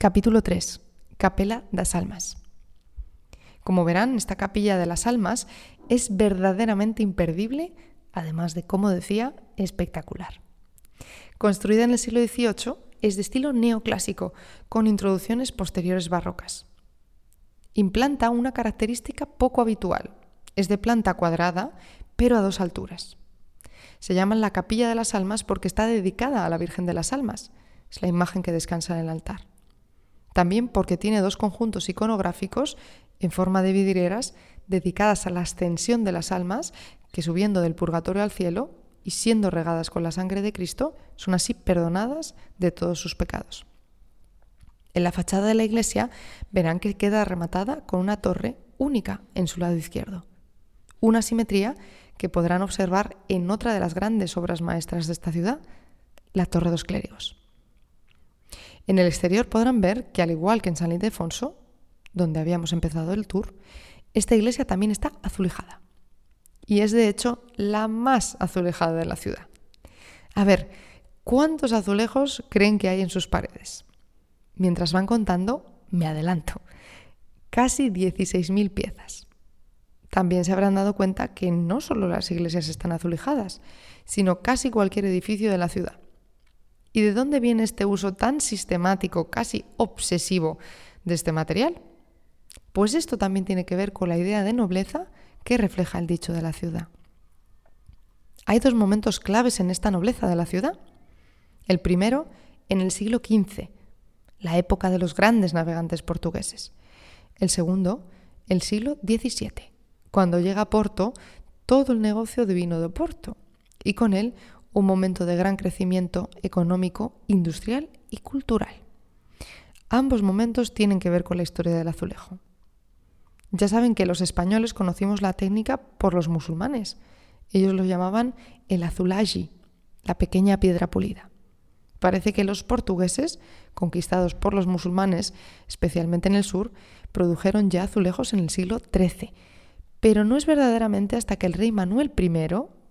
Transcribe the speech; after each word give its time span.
Capítulo 0.00 0.42
3. 0.42 0.80
Capela 1.16 1.64
das 1.72 1.96
Almas. 1.96 2.38
Como 3.64 3.84
verán, 3.84 4.14
esta 4.14 4.36
capilla 4.36 4.78
de 4.78 4.86
las 4.86 5.08
almas 5.08 5.48
es 5.88 6.16
verdaderamente 6.16 7.02
imperdible, 7.02 7.74
además 8.12 8.54
de, 8.54 8.62
como 8.62 8.90
decía, 8.90 9.34
espectacular. 9.56 10.40
Construida 11.36 11.82
en 11.82 11.90
el 11.90 11.98
siglo 11.98 12.20
XVIII, 12.20 12.76
es 13.02 13.16
de 13.16 13.22
estilo 13.22 13.52
neoclásico, 13.52 14.34
con 14.68 14.86
introducciones 14.86 15.50
posteriores 15.50 16.08
barrocas. 16.08 16.66
Implanta 17.74 18.30
una 18.30 18.52
característica 18.52 19.26
poco 19.26 19.62
habitual. 19.62 20.14
Es 20.54 20.68
de 20.68 20.78
planta 20.78 21.14
cuadrada, 21.14 21.72
pero 22.14 22.36
a 22.36 22.40
dos 22.40 22.60
alturas. 22.60 23.16
Se 23.98 24.14
llama 24.14 24.36
la 24.36 24.52
Capilla 24.52 24.88
de 24.88 24.94
las 24.94 25.16
Almas 25.16 25.42
porque 25.42 25.66
está 25.66 25.88
dedicada 25.88 26.46
a 26.46 26.48
la 26.48 26.58
Virgen 26.58 26.86
de 26.86 26.94
las 26.94 27.12
Almas. 27.12 27.50
Es 27.90 28.00
la 28.00 28.06
imagen 28.06 28.44
que 28.44 28.52
descansa 28.52 28.94
en 28.94 29.00
el 29.00 29.08
altar. 29.08 29.48
También 30.38 30.68
porque 30.68 30.96
tiene 30.96 31.20
dos 31.20 31.36
conjuntos 31.36 31.88
iconográficos 31.88 32.76
en 33.18 33.32
forma 33.32 33.60
de 33.60 33.72
vidrieras 33.72 34.34
dedicadas 34.68 35.26
a 35.26 35.30
la 35.30 35.40
ascensión 35.40 36.04
de 36.04 36.12
las 36.12 36.30
almas 36.30 36.72
que 37.10 37.22
subiendo 37.22 37.60
del 37.60 37.74
purgatorio 37.74 38.22
al 38.22 38.30
cielo 38.30 38.70
y 39.02 39.10
siendo 39.10 39.50
regadas 39.50 39.90
con 39.90 40.04
la 40.04 40.12
sangre 40.12 40.40
de 40.40 40.52
Cristo 40.52 40.94
son 41.16 41.34
así 41.34 41.54
perdonadas 41.54 42.36
de 42.56 42.70
todos 42.70 43.00
sus 43.00 43.16
pecados. 43.16 43.66
En 44.94 45.02
la 45.02 45.10
fachada 45.10 45.48
de 45.48 45.54
la 45.54 45.64
iglesia 45.64 46.08
verán 46.52 46.78
que 46.78 46.96
queda 46.96 47.24
rematada 47.24 47.84
con 47.84 47.98
una 47.98 48.18
torre 48.18 48.58
única 48.76 49.22
en 49.34 49.48
su 49.48 49.58
lado 49.58 49.74
izquierdo. 49.74 50.24
Una 51.00 51.20
simetría 51.20 51.74
que 52.16 52.28
podrán 52.28 52.62
observar 52.62 53.16
en 53.26 53.50
otra 53.50 53.74
de 53.74 53.80
las 53.80 53.94
grandes 53.94 54.36
obras 54.36 54.60
maestras 54.60 55.08
de 55.08 55.14
esta 55.14 55.32
ciudad, 55.32 55.58
la 56.32 56.46
Torre 56.46 56.66
de 56.66 56.74
los 56.74 56.84
Clérigos. 56.84 57.37
En 58.88 58.98
el 58.98 59.06
exterior 59.06 59.46
podrán 59.50 59.82
ver 59.82 60.10
que, 60.12 60.22
al 60.22 60.30
igual 60.30 60.62
que 60.62 60.70
en 60.70 60.76
San 60.76 60.92
Ildefonso, 60.92 61.58
donde 62.14 62.40
habíamos 62.40 62.72
empezado 62.72 63.12
el 63.12 63.26
tour, 63.26 63.54
esta 64.14 64.34
iglesia 64.34 64.64
también 64.64 64.90
está 64.90 65.12
azulejada. 65.22 65.82
Y 66.64 66.80
es 66.80 66.92
de 66.92 67.06
hecho 67.06 67.44
la 67.56 67.86
más 67.86 68.38
azulejada 68.40 68.94
de 68.94 69.04
la 69.04 69.16
ciudad. 69.16 69.46
A 70.34 70.44
ver, 70.44 70.70
¿cuántos 71.22 71.72
azulejos 71.72 72.42
creen 72.48 72.78
que 72.78 72.88
hay 72.88 73.02
en 73.02 73.10
sus 73.10 73.28
paredes? 73.28 73.84
Mientras 74.54 74.94
van 74.94 75.06
contando, 75.06 75.66
me 75.90 76.06
adelanto. 76.06 76.62
Casi 77.50 77.90
16.000 77.90 78.70
piezas. 78.70 79.26
También 80.08 80.46
se 80.46 80.52
habrán 80.52 80.76
dado 80.76 80.94
cuenta 80.94 81.34
que 81.34 81.50
no 81.50 81.82
solo 81.82 82.08
las 82.08 82.30
iglesias 82.30 82.68
están 82.68 82.92
azulejadas, 82.92 83.60
sino 84.06 84.40
casi 84.40 84.70
cualquier 84.70 85.04
edificio 85.04 85.50
de 85.50 85.58
la 85.58 85.68
ciudad. 85.68 85.97
¿Y 86.92 87.02
de 87.02 87.12
dónde 87.12 87.40
viene 87.40 87.62
este 87.62 87.84
uso 87.84 88.14
tan 88.14 88.40
sistemático, 88.40 89.30
casi 89.30 89.64
obsesivo 89.76 90.58
de 91.04 91.14
este 91.14 91.32
material? 91.32 91.80
Pues 92.72 92.94
esto 92.94 93.18
también 93.18 93.44
tiene 93.44 93.64
que 93.64 93.76
ver 93.76 93.92
con 93.92 94.08
la 94.08 94.16
idea 94.16 94.44
de 94.44 94.52
nobleza 94.52 95.06
que 95.44 95.58
refleja 95.58 95.98
el 95.98 96.06
dicho 96.06 96.32
de 96.32 96.42
la 96.42 96.52
ciudad. 96.52 96.88
Hay 98.46 98.60
dos 98.60 98.74
momentos 98.74 99.20
claves 99.20 99.60
en 99.60 99.70
esta 99.70 99.90
nobleza 99.90 100.26
de 100.26 100.36
la 100.36 100.46
ciudad. 100.46 100.78
El 101.66 101.80
primero, 101.80 102.28
en 102.68 102.80
el 102.80 102.90
siglo 102.90 103.18
XV, 103.18 103.68
la 104.40 104.56
época 104.56 104.90
de 104.90 104.98
los 104.98 105.14
grandes 105.14 105.52
navegantes 105.52 106.02
portugueses. 106.02 106.72
El 107.36 107.50
segundo, 107.50 108.06
el 108.48 108.62
siglo 108.62 108.96
XVII, 109.06 109.72
cuando 110.10 110.40
llega 110.40 110.62
a 110.62 110.70
Porto 110.70 111.12
todo 111.66 111.92
el 111.92 112.00
negocio 112.00 112.46
de 112.46 112.54
vino 112.54 112.80
de 112.80 112.88
Porto 112.88 113.36
y 113.84 113.94
con 113.94 114.14
él 114.14 114.34
un 114.72 114.84
momento 114.84 115.26
de 115.26 115.36
gran 115.36 115.56
crecimiento 115.56 116.30
económico, 116.42 117.14
industrial 117.26 117.88
y 118.10 118.18
cultural. 118.18 118.74
Ambos 119.88 120.22
momentos 120.22 120.74
tienen 120.74 121.00
que 121.00 121.10
ver 121.10 121.24
con 121.24 121.38
la 121.38 121.42
historia 121.42 121.74
del 121.74 121.88
azulejo. 121.88 122.38
Ya 123.50 123.68
saben 123.68 123.94
que 123.94 124.06
los 124.06 124.20
españoles 124.20 124.74
conocimos 124.74 125.22
la 125.22 125.32
técnica 125.32 125.78
por 125.78 126.12
los 126.12 126.28
musulmanes. 126.28 126.98
Ellos 127.52 127.72
lo 127.72 127.84
llamaban 127.84 128.34
el 128.68 128.82
azulaji, 128.82 129.50
la 130.04 130.18
pequeña 130.18 130.60
piedra 130.60 130.90
pulida. 130.90 131.30
Parece 131.98 132.32
que 132.32 132.44
los 132.44 132.62
portugueses, 132.62 133.40
conquistados 133.74 134.34
por 134.34 134.54
los 134.54 134.66
musulmanes, 134.66 135.34
especialmente 135.66 136.28
en 136.28 136.36
el 136.36 136.44
sur, 136.44 136.72
produjeron 137.10 137.70
ya 137.70 137.84
azulejos 137.84 138.32
en 138.32 138.40
el 138.40 138.50
siglo 138.50 138.78
XIII. 138.78 139.32
Pero 140.00 140.24
no 140.24 140.36
es 140.36 140.46
verdaderamente 140.46 141.16
hasta 141.16 141.36
que 141.36 141.46
el 141.46 141.54
rey 141.54 141.72
Manuel 141.72 142.12
I 142.16 142.30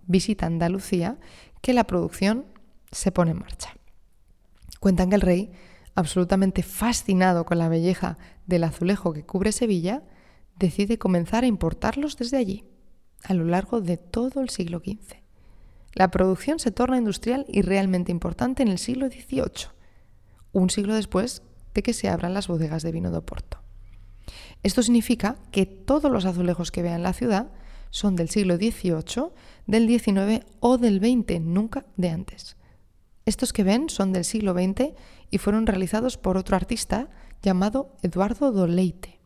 visita 0.06 0.46
Andalucía 0.46 1.18
que 1.60 1.72
la 1.72 1.84
producción 1.84 2.46
se 2.90 3.12
pone 3.12 3.32
en 3.32 3.38
marcha. 3.38 3.74
Cuentan 4.80 5.10
que 5.10 5.16
el 5.16 5.20
rey, 5.20 5.50
absolutamente 5.94 6.62
fascinado 6.62 7.44
con 7.44 7.58
la 7.58 7.68
belleza 7.68 8.18
del 8.46 8.64
azulejo 8.64 9.12
que 9.12 9.24
cubre 9.24 9.52
Sevilla, 9.52 10.02
decide 10.56 10.98
comenzar 10.98 11.44
a 11.44 11.48
importarlos 11.48 12.16
desde 12.16 12.36
allí, 12.36 12.64
a 13.24 13.34
lo 13.34 13.44
largo 13.44 13.80
de 13.80 13.96
todo 13.96 14.40
el 14.40 14.50
siglo 14.50 14.80
XV. 14.80 15.18
La 15.92 16.10
producción 16.10 16.58
se 16.58 16.70
torna 16.70 16.98
industrial 16.98 17.44
y 17.48 17.62
realmente 17.62 18.12
importante 18.12 18.62
en 18.62 18.68
el 18.68 18.78
siglo 18.78 19.08
XVIII, 19.08 19.70
un 20.52 20.70
siglo 20.70 20.94
después 20.94 21.42
de 21.74 21.82
que 21.82 21.92
se 21.92 22.08
abran 22.08 22.34
las 22.34 22.48
bodegas 22.48 22.82
de 22.82 22.92
vino 22.92 23.10
de 23.10 23.18
Oporto. 23.18 23.58
Esto 24.62 24.82
significa 24.82 25.36
que 25.50 25.66
todos 25.66 26.10
los 26.10 26.24
azulejos 26.24 26.70
que 26.70 26.82
vean 26.82 27.02
la 27.02 27.12
ciudad 27.12 27.50
son 27.90 28.16
del 28.16 28.28
siglo 28.28 28.56
XVIII, 28.56 29.32
del 29.66 29.88
XIX 29.88 30.44
o 30.60 30.78
del 30.78 30.98
XX, 30.98 31.40
nunca 31.40 31.86
de 31.96 32.10
antes. 32.10 32.56
Estos 33.26 33.52
que 33.52 33.64
ven 33.64 33.90
son 33.90 34.12
del 34.12 34.24
siglo 34.24 34.54
XX 34.54 34.94
y 35.30 35.38
fueron 35.38 35.66
realizados 35.66 36.16
por 36.16 36.36
otro 36.36 36.56
artista 36.56 37.10
llamado 37.42 37.96
Eduardo 38.02 38.52
Doleite. 38.52 39.20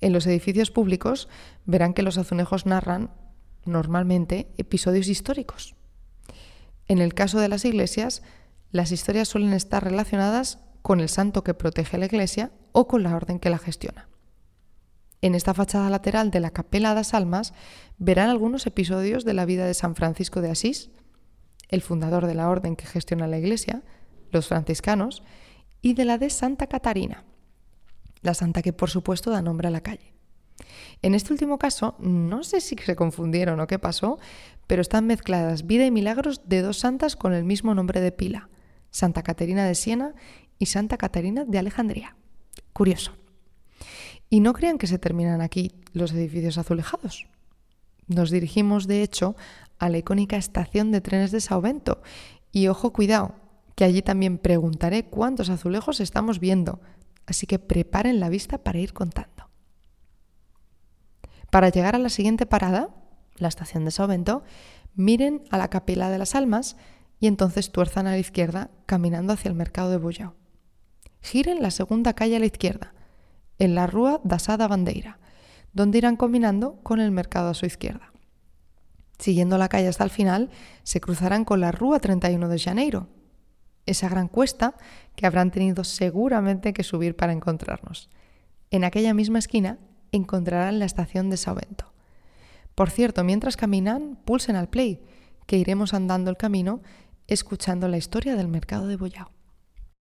En 0.00 0.12
los 0.12 0.26
edificios 0.26 0.70
públicos 0.70 1.28
verán 1.64 1.94
que 1.94 2.02
los 2.02 2.18
azulejos 2.18 2.66
narran 2.66 3.10
normalmente 3.64 4.50
episodios 4.56 5.08
históricos. 5.08 5.74
En 6.88 6.98
el 6.98 7.14
caso 7.14 7.38
de 7.38 7.48
las 7.48 7.64
iglesias, 7.64 8.22
las 8.72 8.92
historias 8.92 9.28
suelen 9.28 9.52
estar 9.52 9.84
relacionadas 9.84 10.58
con 10.82 11.00
el 11.00 11.08
santo 11.08 11.44
que 11.44 11.54
protege 11.54 11.98
la 11.98 12.06
iglesia 12.06 12.50
o 12.72 12.86
con 12.86 13.02
la 13.02 13.14
orden 13.14 13.38
que 13.38 13.50
la 13.50 13.58
gestiona. 13.58 14.08
En 15.22 15.34
esta 15.34 15.52
fachada 15.52 15.90
lateral 15.90 16.30
de 16.30 16.40
la 16.40 16.50
Capela 16.50 16.94
das 16.94 17.12
Almas 17.12 17.52
verán 17.98 18.30
algunos 18.30 18.66
episodios 18.66 19.24
de 19.24 19.34
la 19.34 19.44
vida 19.44 19.66
de 19.66 19.74
San 19.74 19.94
Francisco 19.94 20.40
de 20.40 20.50
Asís, 20.50 20.90
el 21.68 21.82
fundador 21.82 22.26
de 22.26 22.34
la 22.34 22.48
orden 22.48 22.74
que 22.74 22.86
gestiona 22.86 23.26
la 23.26 23.38
iglesia, 23.38 23.82
los 24.30 24.48
franciscanos, 24.48 25.22
y 25.82 25.94
de 25.94 26.04
la 26.04 26.18
de 26.18 26.30
Santa 26.30 26.66
Catarina, 26.66 27.24
la 28.22 28.34
santa 28.34 28.62
que 28.62 28.72
por 28.72 28.90
supuesto 28.90 29.30
da 29.30 29.42
nombre 29.42 29.68
a 29.68 29.70
la 29.70 29.82
calle. 29.82 30.14
En 31.02 31.14
este 31.14 31.32
último 31.32 31.58
caso, 31.58 31.96
no 31.98 32.42
sé 32.42 32.60
si 32.60 32.76
se 32.76 32.96
confundieron 32.96 33.60
o 33.60 33.66
qué 33.66 33.78
pasó, 33.78 34.18
pero 34.66 34.82
están 34.82 35.06
mezcladas 35.06 35.66
vida 35.66 35.86
y 35.86 35.90
milagros 35.90 36.42
de 36.48 36.62
dos 36.62 36.78
santas 36.78 37.16
con 37.16 37.32
el 37.32 37.44
mismo 37.44 37.74
nombre 37.74 38.00
de 38.00 38.12
pila, 38.12 38.48
Santa 38.90 39.22
Catarina 39.22 39.64
de 39.66 39.74
Siena 39.74 40.14
y 40.58 40.66
Santa 40.66 40.96
Catarina 40.96 41.44
de 41.44 41.58
Alejandría. 41.58 42.16
Curioso. 42.72 43.19
Y 44.30 44.40
no 44.40 44.52
crean 44.52 44.78
que 44.78 44.86
se 44.86 44.98
terminan 44.98 45.40
aquí 45.40 45.72
los 45.92 46.12
edificios 46.12 46.56
azulejados. 46.56 47.26
Nos 48.06 48.30
dirigimos, 48.30 48.86
de 48.86 49.02
hecho, 49.02 49.36
a 49.78 49.88
la 49.88 49.98
icónica 49.98 50.36
estación 50.36 50.92
de 50.92 51.00
trenes 51.00 51.32
de 51.32 51.40
Sauvento. 51.40 52.00
Y 52.52 52.68
ojo, 52.68 52.92
cuidado, 52.92 53.34
que 53.74 53.84
allí 53.84 54.02
también 54.02 54.38
preguntaré 54.38 55.04
cuántos 55.04 55.50
azulejos 55.50 56.00
estamos 56.00 56.38
viendo. 56.38 56.80
Así 57.26 57.46
que 57.46 57.58
preparen 57.58 58.20
la 58.20 58.28
vista 58.28 58.58
para 58.58 58.78
ir 58.78 58.92
contando. 58.92 59.50
Para 61.50 61.68
llegar 61.68 61.96
a 61.96 61.98
la 61.98 62.08
siguiente 62.08 62.46
parada, 62.46 62.94
la 63.36 63.48
estación 63.48 63.84
de 63.84 63.90
Sauvento, 63.90 64.44
miren 64.94 65.42
a 65.50 65.58
la 65.58 65.68
Capela 65.68 66.10
de 66.10 66.18
las 66.18 66.34
Almas 66.34 66.76
y 67.18 67.26
entonces 67.26 67.72
tuerzan 67.72 68.06
a 68.06 68.12
la 68.12 68.18
izquierda 68.18 68.70
caminando 68.86 69.32
hacia 69.32 69.48
el 69.48 69.54
mercado 69.54 69.90
de 69.90 69.96
Bullao. 69.96 70.34
Giren 71.20 71.62
la 71.62 71.70
segunda 71.70 72.14
calle 72.14 72.36
a 72.36 72.40
la 72.40 72.46
izquierda, 72.46 72.94
en 73.60 73.76
la 73.76 73.86
Rúa 73.86 74.20
da 74.24 74.40
Sada 74.40 74.66
Bandeira, 74.66 75.20
donde 75.72 75.98
irán 75.98 76.16
combinando 76.16 76.80
con 76.82 76.98
el 76.98 77.12
mercado 77.12 77.50
a 77.50 77.54
su 77.54 77.66
izquierda. 77.66 78.12
Siguiendo 79.18 79.58
la 79.58 79.68
calle 79.68 79.86
hasta 79.86 80.02
el 80.02 80.10
final, 80.10 80.50
se 80.82 81.00
cruzarán 81.00 81.44
con 81.44 81.60
la 81.60 81.70
Rúa 81.70 82.00
31 82.00 82.48
de 82.48 82.58
Janeiro, 82.58 83.08
esa 83.86 84.08
gran 84.08 84.28
cuesta 84.28 84.74
que 85.14 85.26
habrán 85.26 85.50
tenido 85.50 85.84
seguramente 85.84 86.72
que 86.72 86.82
subir 86.82 87.16
para 87.16 87.32
encontrarnos. 87.32 88.08
En 88.70 88.82
aquella 88.82 89.14
misma 89.14 89.38
esquina 89.38 89.78
encontrarán 90.10 90.78
la 90.78 90.86
estación 90.86 91.28
de 91.28 91.36
Sauvento. 91.36 91.92
Por 92.74 92.88
cierto, 92.90 93.24
mientras 93.24 93.56
caminan, 93.56 94.18
pulsen 94.24 94.56
al 94.56 94.68
play, 94.68 95.02
que 95.46 95.58
iremos 95.58 95.92
andando 95.92 96.30
el 96.30 96.36
camino 96.36 96.80
escuchando 97.26 97.88
la 97.88 97.98
historia 97.98 98.36
del 98.36 98.48
mercado 98.48 98.86
de 98.86 98.96
Boyao. 98.96 99.30